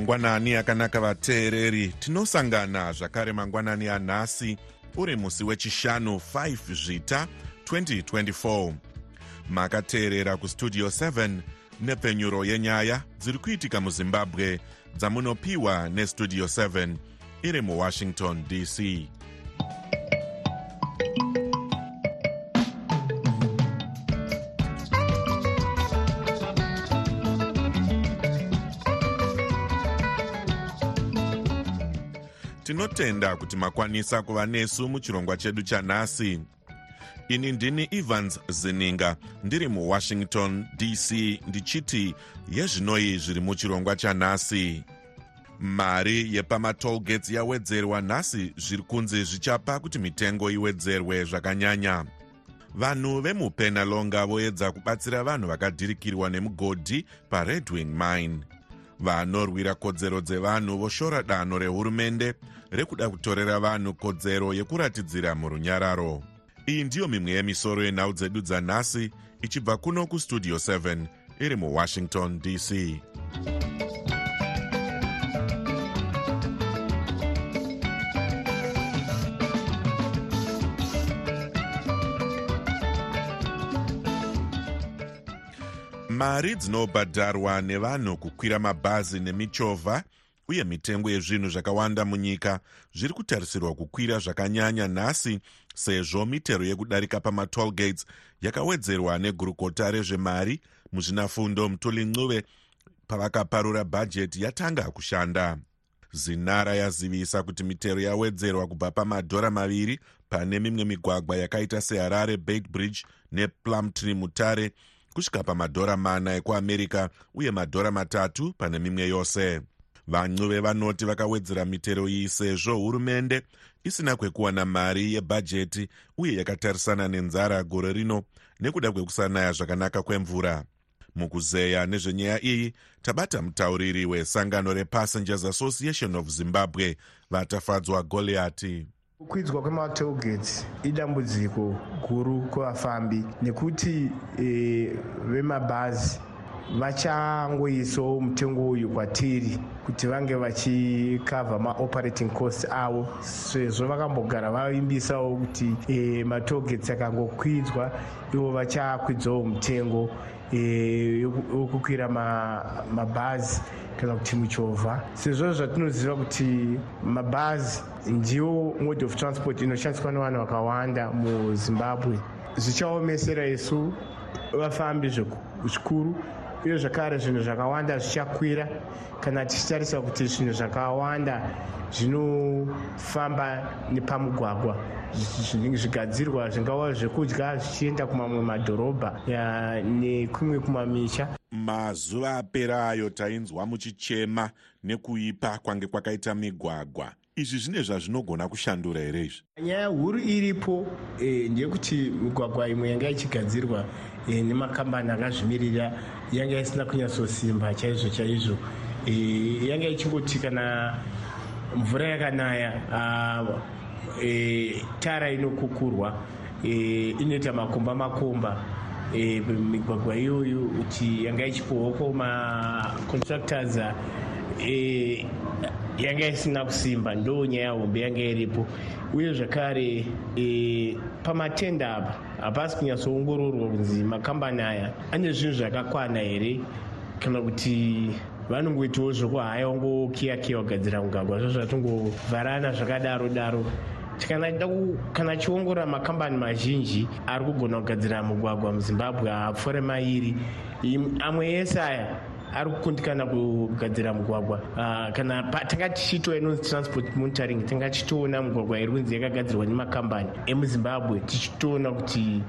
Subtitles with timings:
[0.00, 1.88] mangwanani akanaka vateereri.
[1.88, 4.56] Tinosangana zvakare mangwanani anhasi
[4.96, 7.26] uri musi wechishanu 5 zvita
[7.64, 8.72] 2024
[9.50, 11.30] makateerera kustudio 7
[11.80, 14.60] nepfenyuro yenyaya dziri kuitika muzimbabwe
[14.96, 16.96] dzamunopiwa nestudio 7
[17.42, 18.80] iri muwashington dc
[32.70, 36.40] tinotenda kuti makwanisa kuva nesu muchirongwa chedu chanhasi.
[37.28, 41.10] Ini ndini evans zininga ndiri muwashington dc
[41.48, 42.14] ndichiti
[42.50, 44.82] yezvinoi zviri muchirongwa chanhasi.
[45.60, 52.04] Mari yepamatollgates yawedzerwa nhasi zviri kunzi zvichapa kuti mitengo iwedzerwe zvakanyanya.
[52.74, 58.40] Vanhu vemupenalonga voedza kubatsira vanhu vakadhirikirwa nemugodhi paredwing mine
[59.00, 62.34] vanorwira kodzero dzevanhu voshora danho rehurumende
[62.70, 66.22] rekuda kutorera vanhu kodzero yekuratidzira murunyararo.
[66.66, 69.10] Iyi ndiyo mimwe yemisoro yenhau dzedu dzanhasi
[69.42, 71.06] ichibva kuno kustudio 7
[71.40, 73.00] iri muwashington dc
[86.20, 90.04] mari dzinobhadharwa nevanhu kukwira mabhazi nemichovha
[90.48, 92.60] uye mitengo yezvinhu zvakawanda munyika.
[92.94, 95.40] Zviri kutarisirwa kukwira zvakanyanya nhasi
[95.74, 98.06] sezvo mitero yekudarika pamatollgates
[98.42, 100.60] yakawedzerwa negurukota rezvemari
[100.92, 102.42] muzvinafundo mutuli ncuve
[103.06, 105.58] pavakaparura bhajeti yatanga kushanda.
[106.12, 113.04] Zinara yazivisa kuti mitero yawedzerwa kubva pamadhora maviri pane mimwe migwagwa yakaita seharare bait bridge
[113.32, 114.72] neplumtree mutare
[115.14, 119.60] kusvika pamadhora mana ekuamerica uye madhora matatu pane mimwe yose.
[120.06, 123.42] Vancuve vanoti vakawedzera mitero iyi sezvo hurumende
[123.84, 125.88] isina kwekuwana mari yebhajeti
[126.18, 128.22] uye yakatarisana nenzara gore rino
[128.60, 130.64] nekuda kwekusanaya zvakanaka kwemvura.
[131.14, 132.72] Mukuzeya nezvenyaya iyi
[133.02, 136.96] tabata mutauriri wesangano repassengers association of zimbabwe
[137.30, 138.86] vatafadzwa goliati
[139.20, 141.74] kukwidzwa kwematollgates idambudziko
[142.08, 144.44] guru kuvafambi nekuti e,
[145.26, 146.20] vemabhazi
[146.78, 149.58] vachangoisawo mutengo uyu kwatiri
[149.90, 153.06] kuti vange vachikavha maoperating cost avo.
[153.20, 157.90] Sezvo vakambogara vaimbisawo kuti e, matollgates akangokwidzwa
[158.34, 160.10] ivo vachakwidzawo mutengo
[161.52, 162.08] wekukwira e,
[162.94, 163.60] mabhazi
[164.00, 165.02] kana kuti muchovha.
[165.14, 172.18] Sezvo zvatinoziva kuti mabhazi ndiwo mode of transport inoshandiswa nevanhu vakawanda muzimbabwe.
[172.56, 173.92] Zvichaomesera isu
[174.58, 176.14] vafambi zvikuru
[176.64, 178.68] uye zvakare zvinhu zvakawanda zvichakwira
[179.20, 181.42] kana tichitarisa kuti zvinhu zvakawanda
[181.92, 183.48] zvinofamba
[183.92, 184.76] nepamugwagwa.
[185.74, 189.20] Zvigadzirwa zvingava zvekudya zvichienda kumamwe madhorobha
[189.82, 191.28] nekumwe kumamisha.
[191.50, 194.50] Mazuva aperayo tainzwa muchichema
[194.84, 199.42] nekuipa kwange kwakaita migwagwa izvi zvine zvazvinogona kushandura here izvi?
[199.62, 200.86] Nyaya huru iripo
[201.20, 203.84] e, ndeyekuti migwagwa imwe yanga ichigadzirwa
[204.28, 205.92] e, nemakambani akazvimirira
[206.32, 208.56] yanga isina kunyatsosimba chaizvo chaizvo.
[209.06, 209.12] E,
[209.68, 210.94] yanga ichingoti kana
[211.76, 212.72] mvura yakanaya
[214.22, 216.18] e, tara inokukurwa
[216.64, 218.64] e, inoita makomba makomba
[219.14, 223.78] e, migwagwa iyoyo kuti yanga ichipohwako macontractors
[224.66, 225.26] e,
[226.02, 228.66] yanga isina kusimba ndo nyaya hombe yanga iripo.
[229.14, 230.06] Uye zvakare
[230.36, 236.60] e, pamatenda apa hapasi kunyatsoongororwa kunzi makambani aya ane zvinhu zvakakwana here
[237.18, 238.10] kana kuti
[238.48, 243.64] vanongoitawo zvokuhaya wangokiyakiya kugadzira mugagwa zvo zvatongovharana zvakadaro daro.
[245.12, 250.34] Kana chiongorora makambani mazhinji ari kugona kugadzira mugwagwa muzimbabwe haapfuure mairi.
[251.20, 252.20] Amwe ese aya
[252.54, 254.58] ari kukundikana kugadzira mugwagwa.
[254.76, 261.20] Uh, kana tanga tichitoa inonzi transport monitoring tanga tichitoona mugwagwa iri kunzi yakagadzirwa nemakambani emuzimbabwe.
[261.20, 262.42] Tichitoona kuti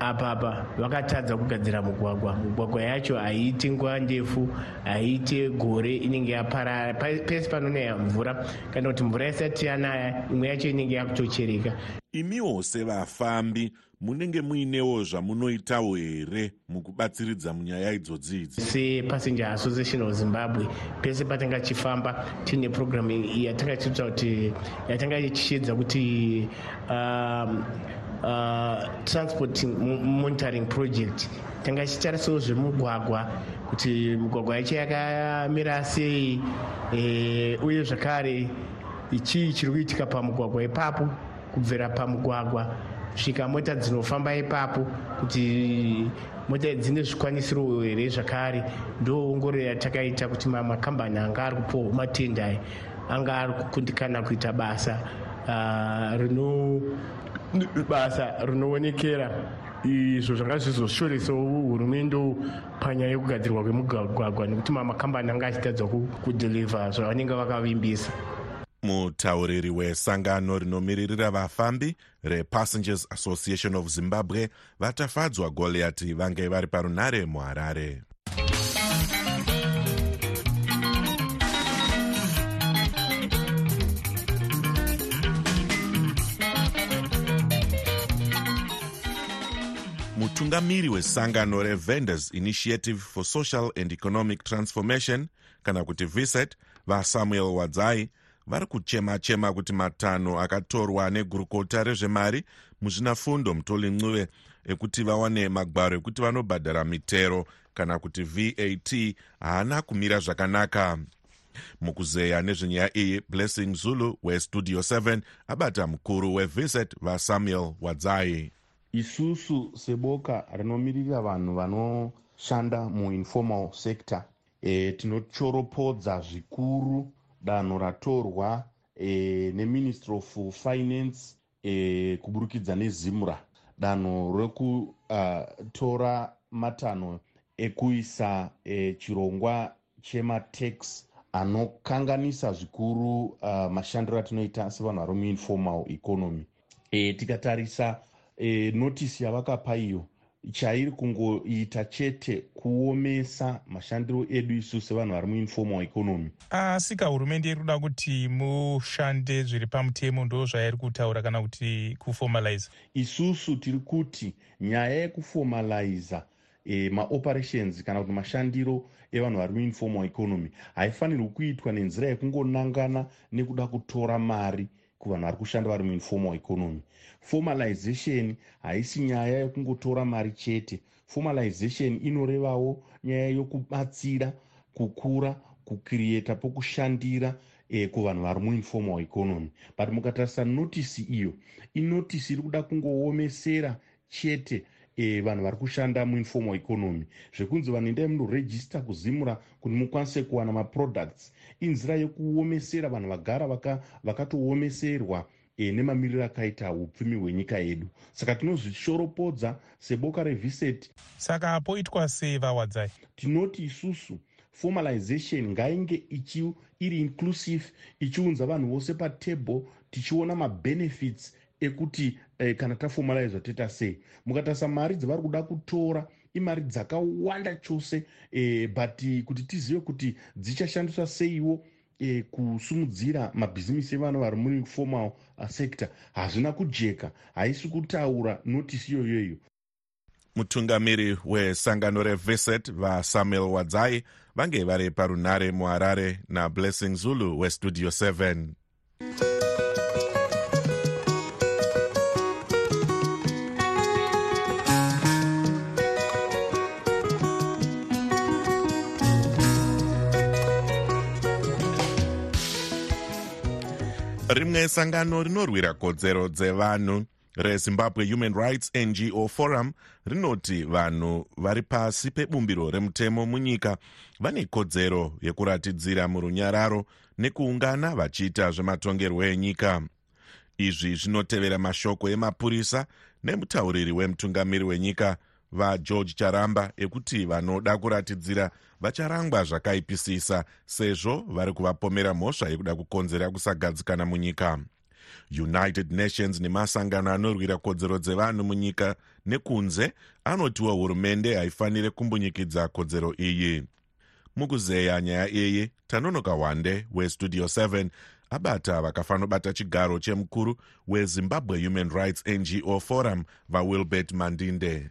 [0.00, 2.36] apapa vakatadza kugadzira mugwagwa.
[2.36, 4.48] Mugwagwa yacho haiite nguva ndefu
[4.84, 8.46] haiite gore inenge yaparara pese panonaya mvura.
[8.70, 11.72] Kana kuti mvura isati yanaya imwe yacho inenge yakutochereka.
[12.12, 18.60] Imiwo sevafambi munenge muinewo zvamunoitawo here mukubatsiridza munyaya idzodzi idzi?
[18.60, 20.66] Sepassenger association of zimbabwe
[21.02, 24.52] pese patanga tichifamba tiine programu yatanga tiita kuti
[24.88, 26.48] yatanga tichiedza kuti
[26.90, 27.64] um,
[28.22, 31.28] uh, transport monitoring project.
[31.62, 33.28] Tanga ichitarisawo zvemugwagwa
[33.70, 36.40] kuti mugwagwa yacho yakamira sei
[36.92, 38.48] e, uye zvakare
[39.22, 41.08] chii chiri kuitika pamugwagwa ipapo
[41.54, 42.76] kubvira pamugwagwa.
[43.12, 44.86] Kusvika mota dzinofamba ipapo
[45.20, 46.10] kuti
[46.48, 48.62] mota dzine zvikwanisiro here zvakare.
[49.00, 52.56] Ndoongororo yatakaita kuti makambani anga ari kupohwa matenda
[53.08, 55.00] anga ari kukundikana kuita basa
[56.18, 56.80] rino
[57.88, 59.30] basa rinoonekera.
[59.84, 62.34] Izvo zvanga zvizoshoresawo hurumende
[62.80, 65.84] panyaya yekugadzirwa kwemugwagwa nekuti mamakambani anga achitadza
[66.24, 68.10] kudhirivha zvavanenge vakavimbisa.
[68.82, 74.48] Mutauriri wesangano rinomiririra vafambi repassengers association of zimbabwe
[74.80, 78.02] vatafadzwa goliati vange vari parunare muharare
[90.28, 95.28] mutungamiri wesangano revendors initiative for social and economic transformation
[95.62, 98.08] kana kuti viset vasamuel wadzai
[98.46, 102.44] vari kuchema-chema kuti matanho akatorwa negurukota rezvemari
[102.82, 104.26] muzvinafundo mutoli ncuve
[104.66, 110.98] ekuti vawane magwaro ekuti vanobhadhara mitero kana kuti vat haana kumira zvakanaka.
[111.80, 118.52] Mukuzeya nezvenyaya iyi blessing zulu westudio 7 abata mukuru wevisit vasamuel wadzai
[118.92, 124.22] isusu seboka rinomirira vanhu vanoshanda muinformal sector.
[124.62, 127.12] E, tinochoropodza zvikuru
[127.42, 128.64] danho ratorwa
[128.96, 133.38] e, neministry of finance e, kuburikidza nezimura
[133.78, 137.20] danho rekutora uh, matanho
[137.56, 146.44] ekuisa e, chirongwa chematax anokanganisa zvikuru uh, mashandiro atinoita sevanhu vari muinformal economy.
[146.90, 148.00] E, tikatarisa
[148.38, 150.04] e, notisi yavakapa iyo
[150.52, 156.30] chairi kungoita chete kuomesa mashandiro edu isu sevanhu vari muinformal economy.
[156.50, 162.70] Asi ka hurumende iri kuda kuti mushande zviri pamutemo ndo zvairi kutaura kana kuti kuformalize
[162.94, 166.26] isusu tiri kuti nyaya yekuformaliza
[166.64, 174.18] e, maoperations kana kuti mashandiro evanhu vari muinformal economy haifanirwi kuitwa nenzira yekungonangana nekuda kutora
[174.18, 174.68] mari
[174.98, 176.80] kuvanhu vari kushanda vari muinformal economy
[177.20, 180.80] formalization haisi nyaya yekungotora mari chete.
[181.06, 184.32] Formalization inorevawo nyaya yokubatsira
[184.74, 187.34] kukura kukrieta pokushandira
[187.68, 191.32] eh, kuvanhu vari muinformal economy but mukatarisa notisi iyo
[191.74, 193.76] inotisi iri kuda kungoomesera
[194.08, 194.64] chete
[194.98, 197.04] e, vanhu vari kushanda muinformal economy.
[197.36, 201.32] Zvekunzi vanhu endai munorejista kuzimura kuti mukwanise kuwana maproducts.
[201.60, 203.46] Inzira yekuomesera vanhu vagara
[204.04, 207.86] vakatoomeserwa vaka e, nemamiriro akaita upfumi hwenyika yedu.
[208.12, 214.18] Saka tinozvishoropodza seboka reviset saka poitwa sei vawadzai tinoti isusu
[214.52, 217.64] formalization ngainge ichi iri inclusive
[218.00, 223.98] ichiunza vanhu vose patable tichiona mabenefits ekuti eh, kana taformalizwa toita sei.
[224.26, 228.02] Mukatarisa mari dzavari kuda kutora imari dzakawanda chose
[228.32, 231.64] eh, but kuti tizive kuti dzichashandiswa seiwo
[231.98, 235.88] eh, kusumudzira mabhizimisi evanhu vari muri formal uh, sector.
[236.12, 239.36] Hazvina kujeka haisi kutaura notisi iyoyoyo.
[240.36, 244.02] Mutungamiri wesangano revisit vasamuel wadzai
[244.36, 248.46] vange vari parunare muharare nablessing zulu westudio 7
[264.38, 267.04] rimwe sangano rinorwira kodzero dzevanhu.
[267.36, 269.72] Rezimbabwe human rights ngo forum
[270.06, 273.76] rinoti vanhu vari pasi pebumbiro remutemo munyika
[274.20, 276.84] vane kodzero yekuratidzira murunyararo
[277.18, 279.82] nekuungana vachiita zvematongerwo enyika.
[280.58, 282.86] Izvi zvinotevera mashoko emapurisa
[283.24, 285.16] nemutauriri wemutungamiri wenyika
[285.52, 288.50] vageorge charamba ekuti vanoda kuratidzira
[288.80, 294.58] vacharangwa zvakaipisisa sezvo vari kuvapomera mhosva yekuda kukonzera kusagadzikana munyika.
[295.30, 299.92] United nations nemasangano anorwira kodzero dzevanhu munyika nekunze
[300.24, 303.62] anotiwo hurumende haifaniri kumbunyikidza kodzero iyi.
[304.36, 307.88] Mukuzeya nyaya iyi tanonoka wande westudio 7
[308.30, 310.56] abata vakafanobata chigaro chemukuru
[310.88, 314.90] wezimbabwe human rights ngo forum vawilbert mandinde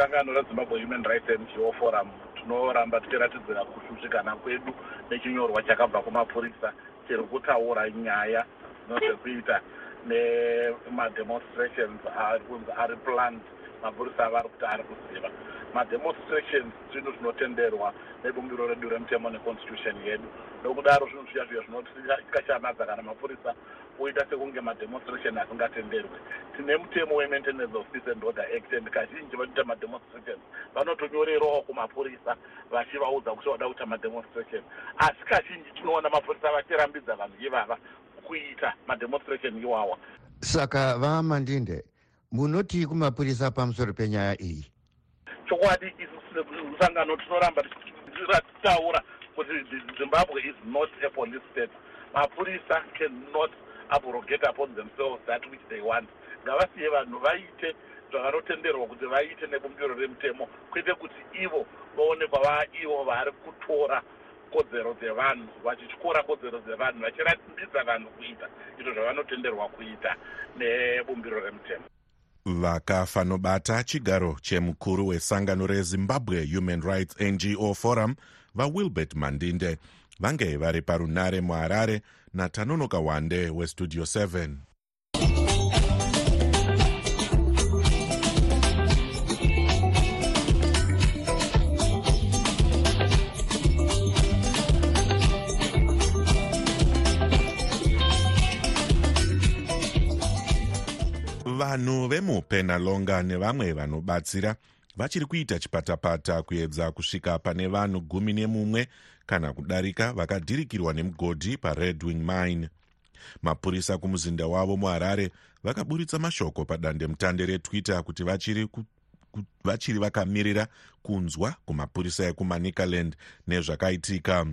[0.00, 1.28] sangano rezimbabwe human rights
[1.58, 4.72] ngo forum tinoramba tichiratidzira kushushikana kwedu
[5.10, 6.72] nechinyorwa chakabva kumapurisa
[7.06, 8.44] chiri kutaura nyaya
[8.86, 9.60] dzinozvekuita
[10.08, 13.40] nemademonstrations ari kunzi ari planned
[13.82, 15.30] mapurisa ava ari kuti ari kuziva.
[15.74, 17.92] Mademonstrations zvinhu zvinotenderwa
[18.24, 20.28] nebumbiro redu remutemo neconstitution yedu.
[20.64, 23.54] Nokudaro zvinhu zviya zviya zvinotikashamadza kana mapurisa
[24.00, 26.18] oita sekunge mademonstration asingatenderwi.
[26.56, 30.42] Tine mutemo wemaintenance of peace and order act and kazhinji vanoita mademonstrations.
[30.74, 32.36] Vanotonyorerawo kumapurisa
[32.70, 34.62] vachivaudza kuti vada kuita mademonstration.
[34.98, 37.78] Asi kazhinji tinoona mapurisa vachirambidza vanhu ivava
[38.26, 39.98] kuita mademonstration iwawa.
[40.40, 41.84] Saka vamandinde
[42.32, 44.64] munoti kumapurisa pamusoro penyaya iyi?
[45.48, 46.18] Chokwadi isu
[46.78, 49.02] sangano tinoramba tichitaura
[49.34, 49.50] kuti
[49.98, 51.70] zimbabwe is not a police state.
[52.14, 53.50] Mapurisa cannot
[53.90, 56.08] abrogate upon themselves that which they want.
[56.44, 57.74] Ngavasiye vanhu vaite
[58.10, 64.02] zvavanotenderwa kuti vaite nebumbiro remutemo kwete kuti ivo vaonekwa vaa ivo vari kutora
[64.52, 68.46] kodzero dzevanhu vachityora kodzero dzevanhu vachirambidza vanhu kuita
[68.78, 70.16] izvo zvavanotenderwa kuita
[70.58, 71.84] nebumbiro remutemo
[72.44, 78.14] vakafa nobata chigaro chemukuru wesangano rezimbabwe human rights ngo forum
[78.54, 79.78] vawilbert mandinde.
[80.20, 82.02] Vange vari parunare muharare
[82.34, 84.48] natanonoka wande westudio 7
[101.60, 104.56] vanhu vemupenalonga nevamwe vanobatsira
[104.96, 108.88] vachiri kuita chipatapata kuedza kusvika pane vanhu gumi nemumwe
[109.26, 112.68] kana kudarika vakadhirikirwa nemugodhi pared wing mine.
[113.42, 115.30] Mapurisa kumuzinda wavo muharare
[115.64, 118.84] vakaburitsa mashoko padandemutande retwitter kuti vachiri ku,
[119.64, 120.66] vachiri vakamirira
[121.02, 124.46] kunzwa kumapurisa ekumanicaland nezvakaitika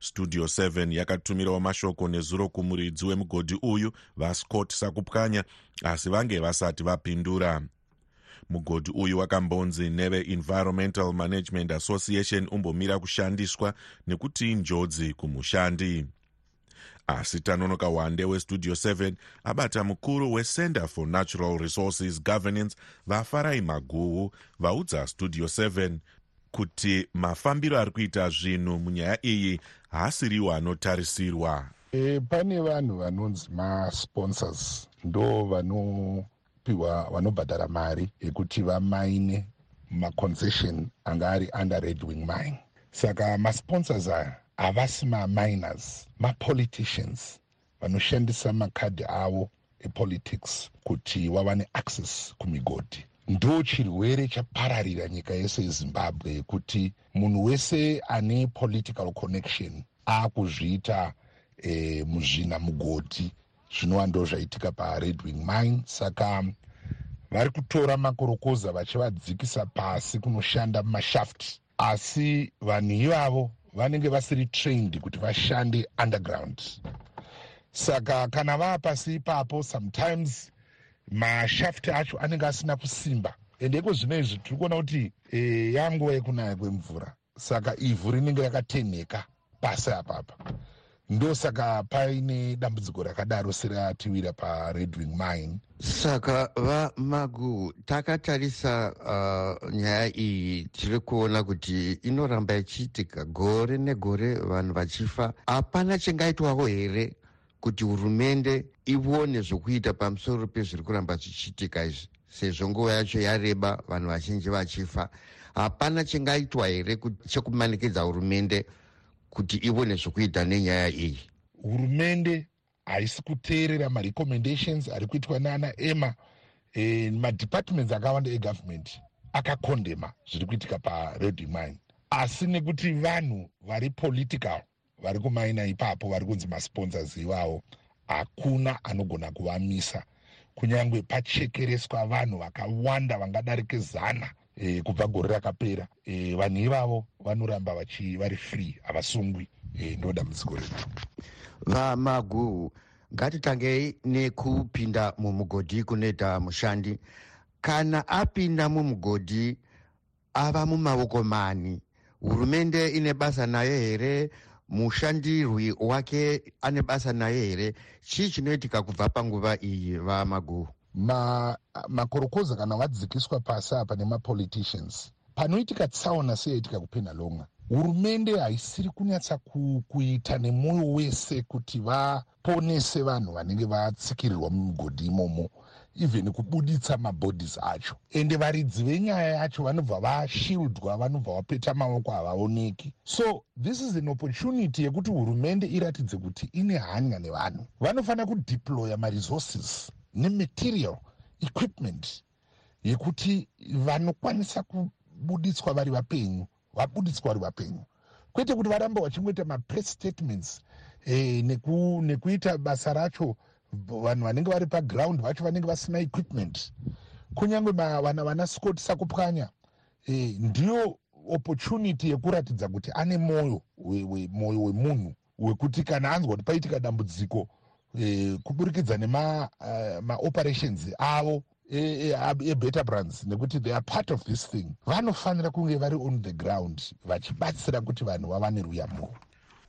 [0.00, 5.44] studio 7 yakatumirawo mashoko nezuro kumuridzi wemugodhi uyu vascott sakupwanya
[5.84, 7.62] asi vange vasati vapindura.
[8.50, 13.74] Mugodhi uyu wakambonzi neveenvironmental management association umbomira kushandiswa
[14.06, 16.06] nekuti njodzi kumushandi.
[17.06, 19.12] Asi tanonoka wande westudio 7
[19.44, 22.76] abata mukuru wecenter for natural resources governance
[23.06, 25.98] vafarai maguhu vaudza studio 7
[26.50, 29.60] kuti mafambiro ari kuita zvinhu munyaya iyi
[29.96, 31.68] haasiriwo anotarisirwa.
[31.92, 39.46] E, pane vanhu vanonzi masponsors ndo vanopiwa vanobhadhara mari yekuti vamaine
[39.90, 42.58] maconcession anga ari under red wing mine.
[42.90, 47.40] Saka masponsors aya havasi maminers mapoliticians
[47.80, 49.50] vanoshandisa makadhi avo
[49.80, 58.46] epolitics kuti vawane access kumigodhi ndo chirwere chapararira nyika yese yezimbabwe kuti munhu wese ane
[58.46, 61.12] political connection aakuzviita
[61.62, 63.30] e, muzvina mugodhi
[63.74, 65.82] zvinova ndo zvaitika pared wing mine.
[65.84, 66.44] Saka
[67.30, 71.60] vari kutora makorokoza vachivadzikisa pasi kunoshanda mumashaft.
[71.78, 76.62] Asi vanhu ivavo vanenge vasiri trained kuti vashande underground.
[77.72, 80.50] Saka kana vaa pasi ipapo sometimes
[81.10, 83.34] mashafti acho anenge asina kusimba.
[83.58, 87.14] Ende iko zvino izvi tiri kuona kuti e, yanguva yekunaya kwemvura.
[87.38, 89.24] Saka ivhu rinenge rakatenheka
[89.60, 90.34] pasi apapa.
[91.10, 95.58] Ndosaka paine dambudziko rakadaro seratiwira pared wing mine.
[95.78, 105.32] Saka vamagu takatarisa uh, nyaya iyi tiri kuona kuti inoramba ichiitika gore negore vanhu vachifa.
[105.46, 107.12] Hapana chingaitwawo here
[107.60, 114.50] kuti hurumende ione zvokuita pamusoro pezviri kuramba zvichiitika izvi sezvo nguva yacho yareba vanhu vazhinji
[114.50, 115.08] vachifa.
[115.54, 116.96] Hapana chingaitwa here
[117.28, 118.64] chekumanikidza hurumende
[119.30, 121.18] kuti ione zvokuita nenyaya iyi?
[121.62, 122.46] Hurumende
[122.86, 126.14] haisi kuteerera marecommendations ari kuitwa naana ema
[126.72, 129.00] e, madepartments akawanda egovernment
[129.32, 131.76] akakondema zviri kuitika pared mine.
[132.10, 134.62] Asi nekuti vanhu vari political
[135.02, 137.62] vari kumaina ipapo vari kunzi masponsors ivavo
[138.08, 140.02] hakuna anogona kuvamisa.
[140.54, 145.88] Kunyange pachekereswa vanhu vakawanda vangadarike zana e, kubva gore rakapera.
[146.04, 147.74] E, vanhu ivavo vanoramba
[148.18, 149.48] vari free havasungwi.
[149.78, 150.74] E, ndo dambudziko redu.
[151.66, 152.72] Vamaguhu
[153.14, 156.98] ngatitangei nekupinda mumugodhi kunoita mushandi.
[157.60, 159.56] Kana apinda mumugodhi
[160.34, 161.80] ava mumaoko mani.
[162.20, 164.30] Hurumende ine basa naye here
[164.68, 167.74] mushandirwi wake ane basa naye here?
[168.02, 170.68] Chii chinoitika kubva panguva iyi vamaguhu?
[171.88, 175.12] Makorokoza ma kana vadzikiswa pasi apa nemapoliticians.
[175.34, 179.38] Panoitika tsaona seyaitika kupenalonga hurumende haisiri kunyatsa
[179.88, 185.50] kuita nemwoyo wese kuti vaponese vanhu vanenge vatsikirirwa mumigodhi imomo
[185.98, 187.96] even kubuditsa mabhodhis acho.
[188.10, 192.92] Ende varidzi venyaya yacho vanobva vashildwa vanobva vapeta maoko havaoneki.
[193.04, 197.66] So this is an opportunity yekuti hurumende iratidze kuti ine hanya nevanhu.
[197.80, 200.98] Vanofanira kudeploya maresources nematerial
[201.40, 202.22] equipment
[202.84, 207.84] yekuti vanokwanisa kubuditswa vari vapenyu vabuditswa vari vapenyu.
[208.32, 210.60] Kwete kuti varambe vachingoita mapress statements
[211.04, 213.36] e, neku, nekuita basa racho
[213.72, 216.72] vanhu vanenge vari paground vacho vanenge vasina equipment.
[217.34, 219.48] Kunyange vana vana scott sakupwanya
[220.06, 223.62] e, ndiyo opportunity yekuratidza kuti ane mwoyo
[224.28, 227.48] mwoyo wemunhu wekuti kana anzwa kuti paitika dambudziko
[228.00, 234.66] e, kuburikidza nemaoperations uh, avo ebetter e, brands nekuti they are part of this thing.
[234.86, 239.14] Vanofanira kunge vari on the ground vachibatsira kuti vanhu vavane ruyamuro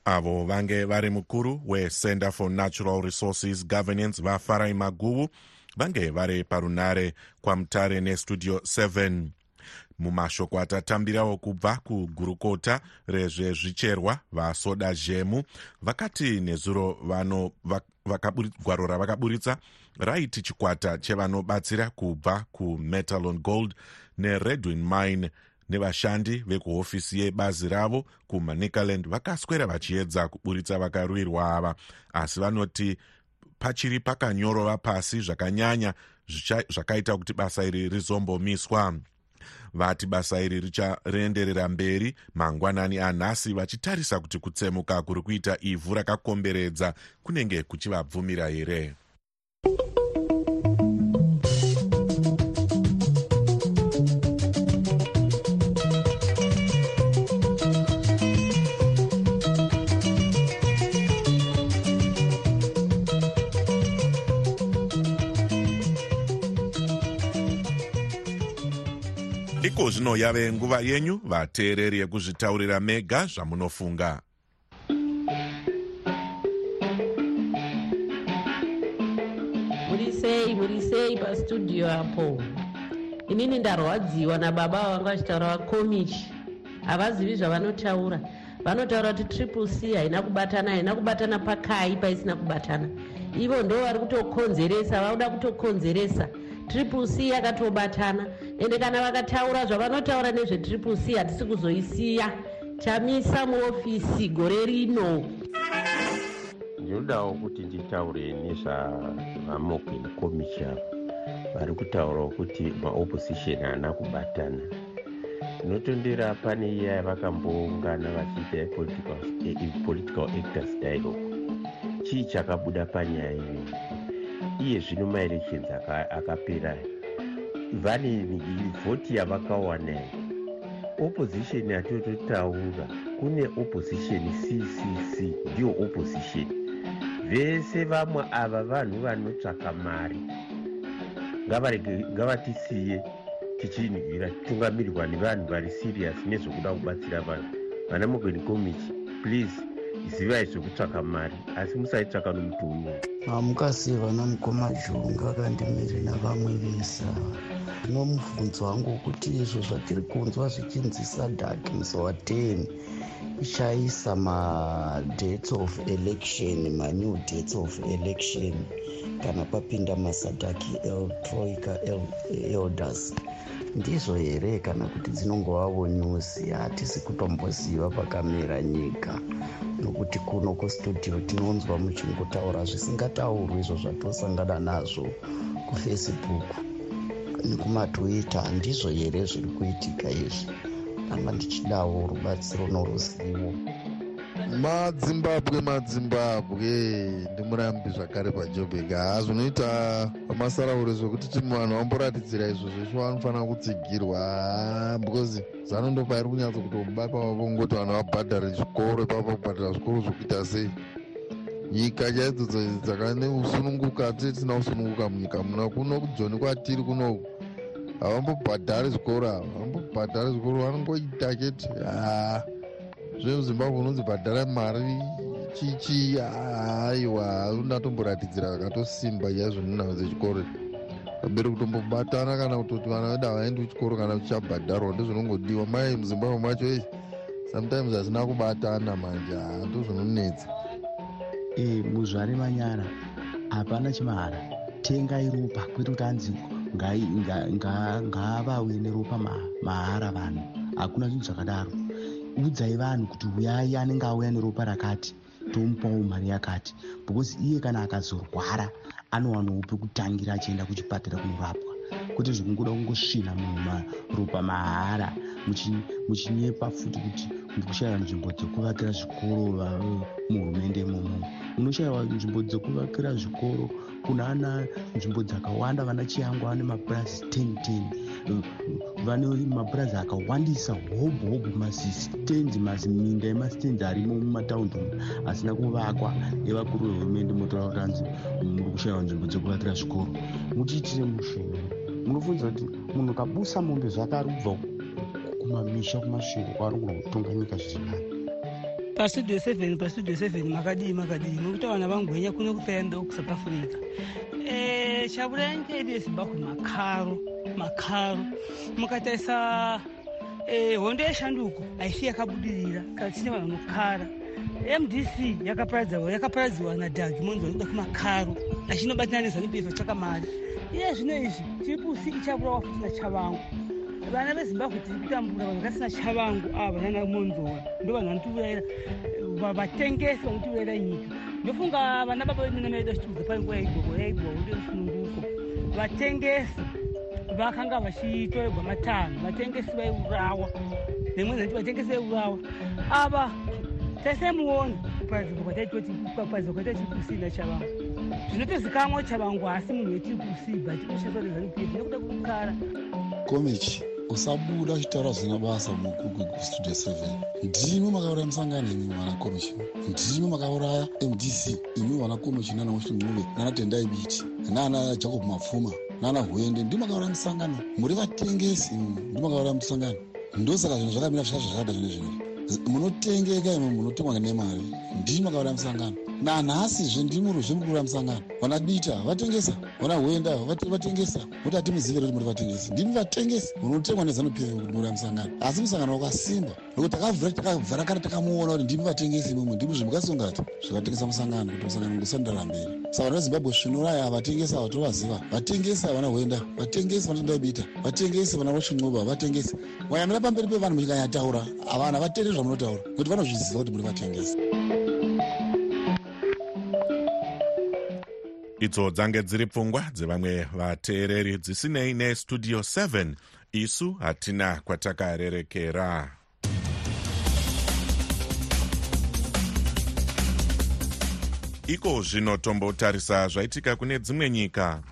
[0.08, 5.30] avo vange vari mukuru wecenter for natural resources governance vafarai maguvu
[5.78, 9.28] vange vari parunare kwamutare nestudio 7
[10.00, 15.44] mumashoko atatambirawo kubva kugurukota rezvezvicherwa vasoda zhemu
[15.82, 16.98] vakati nezuro
[18.64, 19.58] gwaro ravakaburitsa
[20.00, 23.76] raiti chikwata chevanobatsira kubva kumetalon gold
[24.18, 25.32] neredwin mine
[25.70, 31.76] nevashandi vekuhofisi yebazi ravo kumanicaland vakaswera vachiedza kuburitsa vakarwirwa ava
[32.14, 32.98] asi vanoti
[33.60, 35.94] pachiri pakanyorova pasi zvakanyanya
[36.70, 38.94] zvakaita kuti basa iri rizombomiswa.
[39.74, 46.94] Vati basa iri richarenderera mberi mangwanani anhasi vachitarisa kuti kutsemuka kuri kuita ivhu rakakomberedza
[47.24, 48.96] kunenge kuchivabvumira here
[69.68, 74.22] iko zvino yave nguva yenyu vateereri yekuzvitaurira mega zvamunofunga.
[79.90, 82.44] Muri sei muri sei pastudio apo.
[83.30, 86.34] Inini ndarwadziwa nababa vanga vachitaura vakomichi
[86.86, 88.20] havazivi zvavanotaura.
[88.64, 92.90] Vanotaura kuti triple c haina kubatana haina kubatana pakai paisina kubatana.
[93.40, 96.28] Ivo ndo vari kutokonzeresa vauda kutokonzeresa.
[96.68, 98.28] Triple c yakatobatana
[98.60, 102.32] ende kana vakataura zvavanotaura nezvetriple c hatisi kuzoisiya.
[102.80, 105.24] Chamisa muofisi gore rino.
[106.80, 110.78] Ndinodawo kuti nditaure nezvavamoken commission
[111.54, 114.62] vari kutaurawo kuti maopposition haana kubatana.
[115.60, 118.66] Ndinotondera pane iya yavakamboungana vachiita
[119.86, 121.20] political actors dialogue.
[122.04, 123.70] Chii chakabuda panyaya iyoyi
[124.60, 125.66] iye zvino maelections
[126.10, 126.78] akapera
[127.74, 128.26] vane
[128.86, 130.02] vhoti yavakawana.
[131.00, 132.88] Opposition yatototaura
[133.20, 136.46] kune opposition ccc ndiyo opposition.
[137.30, 140.20] Vese vamwe ava vanhu vanotsvaka mari.
[142.14, 143.02] Ngavatisiye
[143.60, 147.50] tichinhwira titungamirirwa nevanhu vari serious nezvokuda kubatsira vanhu.
[147.90, 149.62] Vana mogweni comiti please
[150.16, 152.94] zivai zvekutsvaka mari asi musaitsvaka nomuti uyo
[153.26, 157.10] hamukasiva namukoma junga kandimiri navamwe vesa
[157.84, 162.60] zvino mubvunzo wangu wekuti izvo zvatiri kunzwa zvichinzi sadak musi wa10
[163.42, 168.54] ichaisa madates of election manew dates of election.
[169.24, 171.74] Kana papinda masadaki eltroika
[172.54, 173.14] elders
[173.76, 179.20] ndizvo here kana kuti dzinongovavo nyusi hatisi kutomboziva pakamera nyika.
[179.82, 185.08] Nokuti kuno kustudio tinonzwa muchingotaura zvisingataurwi izvo zvatosangana nazvo
[185.68, 186.50] kufacebook
[187.46, 188.44] nekumatwitter.
[188.58, 190.52] Ndizvo here zviri kuitika izvi?
[191.12, 193.54] Anga ndichidawo rubatsiro noruzivo
[194.56, 196.72] madzimbabwe madzimbabwe
[197.34, 199.68] ndimurambi zvakare pajobek haa zvinoita
[200.28, 204.20] pamasaraure zvokuti ti vanhu vamboratidzira izvo zvesvo vanofanira kutsigirwa.
[205.00, 210.70] Because zano ndo pairi kunyatsa kutobaka vavongoti vanhu vabhadhare zvikoro ipapa kubhadhara zvikoro zvokuita sei.
[211.72, 217.26] Nyika chaidzodzo dzakane usununguka tisina usununguka munyika muna kuno kujoni kwatiri kunoku
[218.00, 221.68] havambobhadhari zvikoro ava vambobhadhari zvikoro vanongoita chete.
[221.84, 222.57] Haa
[223.22, 225.02] zvemuzimbabwe unonzi bhadhara mari
[225.54, 230.44] chichi aiwa unatomboratidzira kakatosimba chaizvo nenhau dzechikoro
[231.22, 235.66] pamberi kutombobatana kana kutoti vana vedu havaendi kuchikoro kana chichabhadharwa ndozvinongodiwa.
[235.66, 236.82] Mai muzimbabwe macho ei
[237.52, 240.48] sometimes hazina kubatana manje hando zvinonetsa
[241.56, 242.86] e muzvare manyara
[243.50, 244.38] hapana chimahara.
[244.82, 246.34] Tengai ropa kwete kuti anzi
[246.76, 249.18] ngaavawe neropa
[249.62, 250.42] mahara vanhu.
[250.76, 251.87] Hakuna chinhu zvakadaro
[252.38, 255.16] udzai vanhu kuti uyai anenge auya neropa rakati
[255.54, 256.76] tomupawo mari yakati.
[257.08, 258.70] Because iye kana akazorwara
[259.12, 261.74] anowanawo pekutangira achienda kuchipatara kunorapwa.
[262.16, 263.60] Kwete zvekungoda kungosvina munhu
[264.10, 265.14] maropa mahara
[266.08, 270.86] muchinyepa futi kuti ndikushayiwa nzvimbo dzekuvakira zvikoro muhurumende
[271.68, 273.66] munoshayiwa nzvimbo dzekuvakira zvikoro
[274.06, 278.42] kuna ana nzvimbo dzakawanda vana chiyangu vane mapurazi 1010
[279.06, 279.26] vane
[279.60, 284.80] mapurazi akawandisa hobho hobho masistens maziminda emasistens arimo mumataundi
[285.30, 286.14] asina kuvakwa
[286.50, 288.04] evakuru vehurumende motaura kuti anzi
[288.44, 290.12] muri kushayiwa nzvimbo dzekuvakira zvikoro.
[290.56, 291.60] Mutiitire musheni
[292.06, 294.54] munofunidza kuti munhu kabusa mombe zvakari kubva
[295.40, 298.17] kumamisha kumashure kwaarongora kutonga nyika zvirinani
[298.98, 301.38] pastudio seven pastudio seven makadii makadii.
[301.42, 303.78] Nokuti vana vangwenya kuno kupeenda kusouth africa.
[305.16, 306.40] Chaburai nyika yedu yezimbabwe?
[306.40, 307.18] Makaro
[307.58, 308.26] makaro.
[308.78, 309.82] Mukatarisa
[310.48, 314.08] e, hondo yeshanduko haisi yakabudirira kana tine vanhu vanokara
[314.80, 318.36] mdc yakaparadziwa nadhagi monzi vanoda kumakaro
[318.70, 320.28] achinobatana nezanup f tsvaka mari.
[320.74, 323.40] Iye zvino izvi tipusi ichaburawa futina chavangu
[324.12, 328.62] vana vezimbabwe tiri kutambura vanhu vakasina chavangu ava nana monzora ndo vanhu vanotiurayira
[329.54, 331.16] vatengesi vanotiurayira nyika.
[331.44, 335.22] Ndofunga vana baba vedu namaedu vachitiudza painguva yaigogwa yaigwa ude musununguko.
[335.78, 336.54] Vatengesi
[337.38, 340.50] vakanga vachitorerwa matanho vatengesi vaiurawa
[341.18, 342.38] nemwezi nati vatengesi vaiurawa
[342.92, 343.32] ava
[344.04, 347.66] taisemuona kuparadzirwa kwataitoti kuparadzirwa kwataiti kusina chavangu.
[348.32, 352.56] Zvinotozikamwa chavangu asi munhu wetiri kusiba tikushasorezanupiefi nekuda kukara.
[353.26, 356.94] Komichi usabuda uchitaura zvina basa mustudio 7
[357.44, 359.56] ndimi makauraya musangano imi vana komichi
[359.88, 366.22] ndimi makauraya mdc imi vana komichi nana mushinguve nana tendai biti nana jacob mapfuma nana
[366.22, 366.64] hwende.
[366.64, 367.58] Ndimi makauraya musangano.
[367.78, 369.98] Muri vatengesi imi ndimi makauraya musangano.
[370.38, 374.62] Ndosaka zvinhu zvakamira zvakazvo zvakada zvine zvinezvi munotengeka imi munotengwa nemari
[375.02, 375.96] ndimi makauraya musangano.
[376.22, 378.22] Nanhasizve ndimuruzve muri kuuraya musangano.
[378.42, 380.38] Vana dita vatengesa vana hwenda
[380.70, 382.72] vatengesa kuti hatimuzivire kuti muri vatengesi.
[382.72, 385.32] Ndimi vatengesi munotengwa nezanup kuti muri musangano.
[385.42, 386.98] Asi musangano wakasimba nokuti
[387.36, 392.78] takavhara kare takamuona kuti ndimi vatengesi imwimwe ndimi zvimukasongati zvakatengesa musangano kuti musangano ngusandara mberi
[392.92, 399.04] saka vana vezimbabwe svinuraya avatengesi ava tovaziva vatengesi vana hwenda vatengesi vanatendabita vatengesi vana roshincuba
[399.04, 399.56] vatengesi.
[399.90, 404.38] Wayamira pamberi pevanhu muchikanyataura avanhu havateri zvamunotaura kuti vanozviziva kuti muri vatengesi
[408.60, 413.14] idzo dzange dziri pfungwa dzevamwe vateereri dzisinei nestudio 7
[413.52, 416.12] isu hatina kwatakarerekera.
[421.68, 424.84] Iko zvino tombotarisa zvaitika kune dzimwe nyika.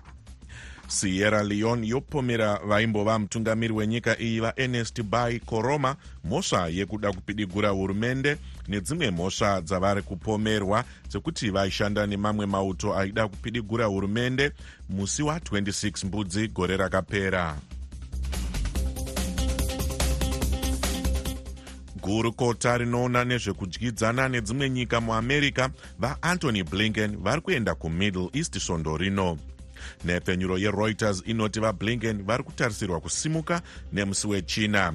[0.88, 8.36] Sierra leone yopomera vaimbova mutungamiri wenyika iyi vaernest bai koroma mhosva yekuda kupidigura hurumende
[8.68, 14.52] nedzimwe mhosva dzavari kupomerwa dzekuti vaishanda nemamwe mauto aida kupidigura hurumende
[14.88, 17.56] musi wa26 mbudzi gore rakapera.
[22.02, 29.38] Gurukota rinoona nezvekudyidzana nedzimwe nyika muamerica vaantony blinken vari kuenda kumiddle east svondo rino.
[30.04, 34.94] Nhepfenyuro yereuters inoti vablinken vari kutarisirwa kusimuka nemusi wechina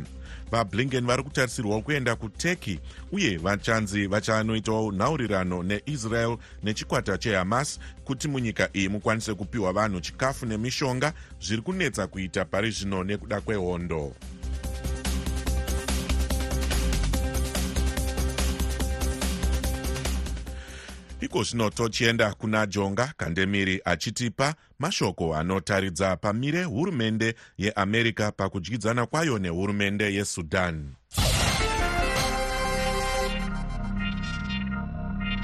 [0.52, 2.80] vablinken vari kutarisirwawo kuenda kuturkey
[3.12, 11.14] uye vachanzi vachanoitawo nhaurirano neisrael nechikwata chehamas kuti munyika iyi mukwanise kupiwa vanhu chikafu nemishonga
[11.42, 14.14] zviri kunetsa kuita pari zvino nekuda kwehondo
[21.32, 30.14] iko zvino tochienda kuna jonga kandemiri achitipa mashoko anotaridza pamire hurumende yeamerica pakudyidzana kwayo nehurumende
[30.14, 30.94] yesudan.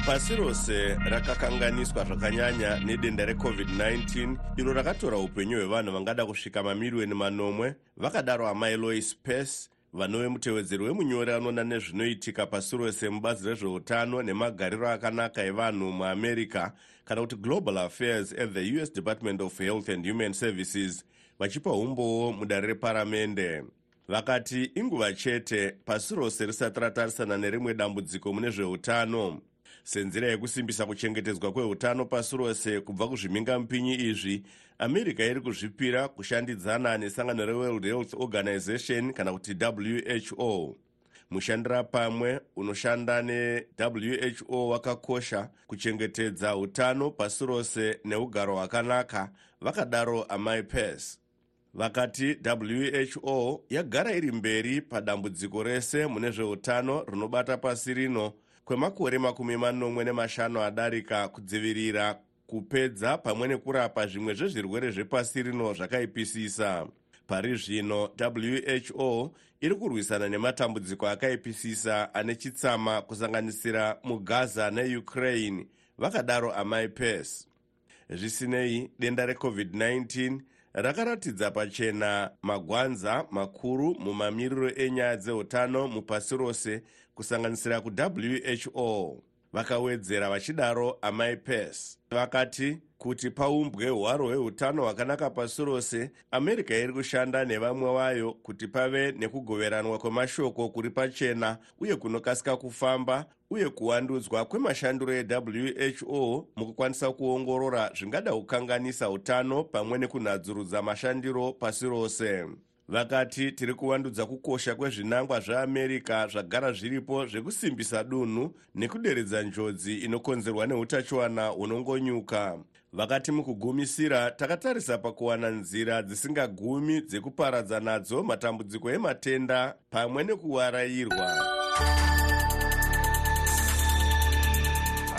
[0.05, 8.47] Pasi rose rakakanganiswa zvakanyanya nedenda recovid-19 iro rakatora upenyu hwevanhu vangada kusvika mamiriyoni manomwe vakadaro
[8.47, 15.91] amai lois pace vanove mutevedzeri wemunyori anoona nezvinoitika pasi rose mubazi rezveutano nemagariro akanaka evanhu
[15.91, 16.71] muamerica
[17.05, 21.05] kana kuti global affairs at the us department of health and human services
[21.39, 23.63] vachipa umbowo mudare reparamende
[24.07, 29.41] vakati inguva chete pasi rose risati ratarisana nerimwe dambudziko mune zveutano
[29.87, 34.43] senzira yekusimbisa kuchengetedzwa kweutano pasi rose kubva kuzvimingamupinyi izvi
[34.77, 39.55] america iri kuzvipira kushandidzana nesangano reworld health organization kana kuti
[40.37, 40.75] who
[41.29, 51.19] mushandira pamwe unoshanda newho wakakosha kuchengetedza utano pasi rose neugaro hwakanaka vakadaro amai pes
[51.73, 52.37] vakati
[53.23, 58.33] who yagara iri mberi padambudziko rese mune zveutano rinobata pasi rino
[58.67, 66.87] kwemakore makumi manomwe nemashanu adarika kudzivirira kupedza pamwe nekurapa zvimwe zvezvirwere zvepasi rino zvakaipisisa.
[67.27, 68.11] Pari zvino
[68.95, 77.47] who iri kurwisana nematambudziko akaipisisa ane chitsama kusanganisira mugaza neukraine vakadaro amai pes.
[78.09, 80.39] Zvisinei denda recovid-19
[80.73, 86.83] rakaratidza pachena magwanza makuru mumamiriro enyaya dzeutano mupasi rose
[87.17, 96.71] kusanganisira kuwho vakawedzera vachidaro amai pes vakati kuti paumbwe hwaro hweutano hwakanaka pasi rose america
[96.71, 104.45] iri kushanda nevamwe vayo kuti pave nekugoveranwa kwemashoko kuri pachena uye kunokasika kufamba uye kuwandudzwa
[104.45, 112.45] kwemashandiro ewho mukukwanisa kuongorora zvingada kukanganisa utano pamwe nekunhadzurudza mashandiro pasi rose
[112.89, 122.59] vakati tiri kuvandudza kukosha kwezvinangwa zveamerica zvagara zviripo zvekusimbisa dunhu nekuderedza njodzi inokonzerwa neutachiwana hunongonyuka.
[122.93, 131.27] Vakati mukugumisira takatarisa pakuwana nzira dzisingagumi dzekuparadza nadzo matambudziko ematenda pamwe nekuwarayirwa.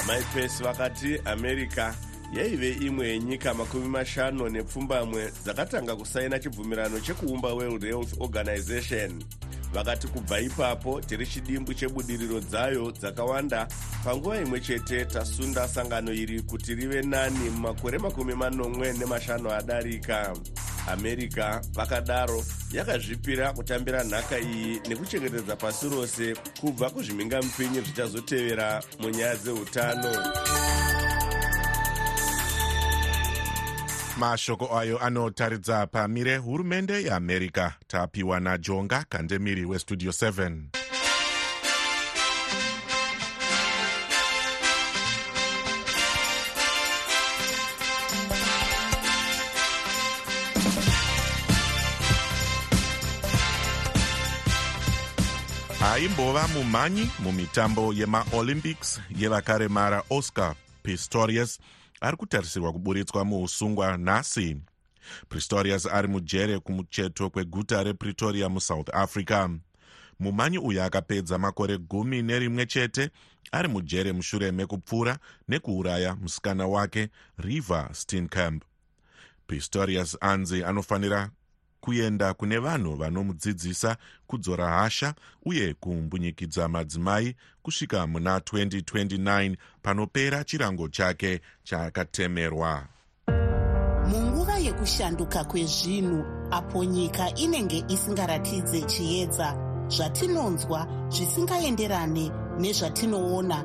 [0.00, 7.84] Amai pesi vakati america yaive imwe yenyika makumi mashanu nepfumbamwe dzakatanga kusaina chibvumirano chekuumba world
[7.84, 9.24] health organization.
[9.72, 13.68] Vakati kubva ipapo tiri chidimbu chebudiriro dzayo dzakawanda.
[14.04, 20.32] Panguva imwe chete tasunda sangano iri kuti rive nani mumakore makumi manomwe nemashanu adarika.
[20.86, 30.12] America vakadaro yakazvipira kutambira nhaka iyi nekuchengetedza pasi rose kubva kuzvimingamupinyi zvichazotevera munyaya dzeutano
[34.18, 40.62] mashoko ayo anotaridza pamire hurumende yeamerica tapiwa najonga kandemiri westudio 7
[55.92, 61.60] aimbova mumhanyi mumitambo yemaolympics yevakaremara oscar pistorius
[62.00, 64.56] ari kutarisirwa kuburitswa muusungwa nhasi.
[65.28, 69.48] Pistorius ari mujere kumucheto kweguta repretoria musouth africa.
[70.20, 73.10] Mumhanyi uyu akapedza makore gumi nerimwe chete
[73.52, 78.64] ari mujere mushure mekupfura nekuuraya musikana wake river steenkamp.
[79.46, 81.30] Pistorius anzi anofanira
[81.80, 85.14] kuenda kune vanhu vanomudzidzisa kudzora hasha
[85.44, 92.86] uye kumbunyikidza madzimai kusvika muna 2029 panopera chirango chake chakatemerwa.
[94.08, 99.56] Munguva yekushanduka kwezvinhu apo nyika inenge isingaratidze chiedza
[99.88, 103.64] zvatinonzwa zvisingaenderane nezvatinoona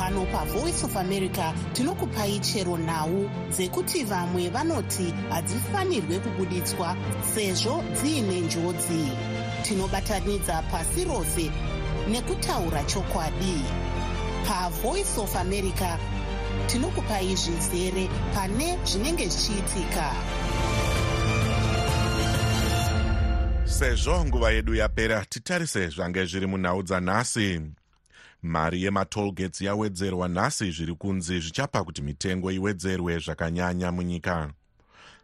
[0.00, 6.96] pano pavoice of america tinokupai chero nhau dzekuti vamwe vanoti hadzifanirwe kubuditswa
[7.34, 9.04] sezvo dziine njodzi.
[9.62, 11.50] Tinobatanidza pasi rose
[12.08, 13.60] nekutaura chokwadi.
[14.46, 15.98] Pavoice of america
[16.66, 20.12] tinokupai zvizere pane zvinenge zvichiitika.
[23.64, 27.60] Sezvo nguva yedu yapera titarise zvange zviri munhau dzanhasi
[28.42, 34.50] mari yematolgates yawedzerwa nhasi zviri kunzi zvichapa kuti mitengo iwedzerwe zvakanyanya munyika.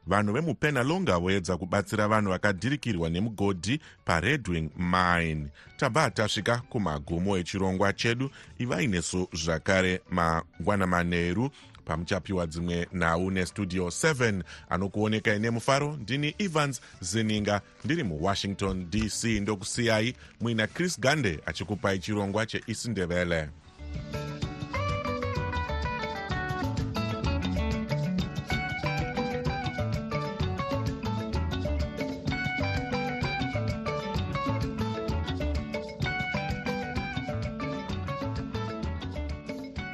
[0.06, 5.48] Vanhu vemupenalonga voedza kubatsira vanhu vakadhirikirwa nemugodhi paredwing mine.
[5.76, 11.50] Tabva tasvika kumagumo echirongwa chedu ivai nesu zvakare mangwana manheru
[11.86, 20.66] pamuchapiwa dzimwe nhau nestudio 7 anokuonekai nemufaro ndini evans zininga ndiri muwashington dc ndokusiyai muina
[20.66, 23.48] chris gande achikupai chirongwa cheisindevele
[24.12, 24.45] thank you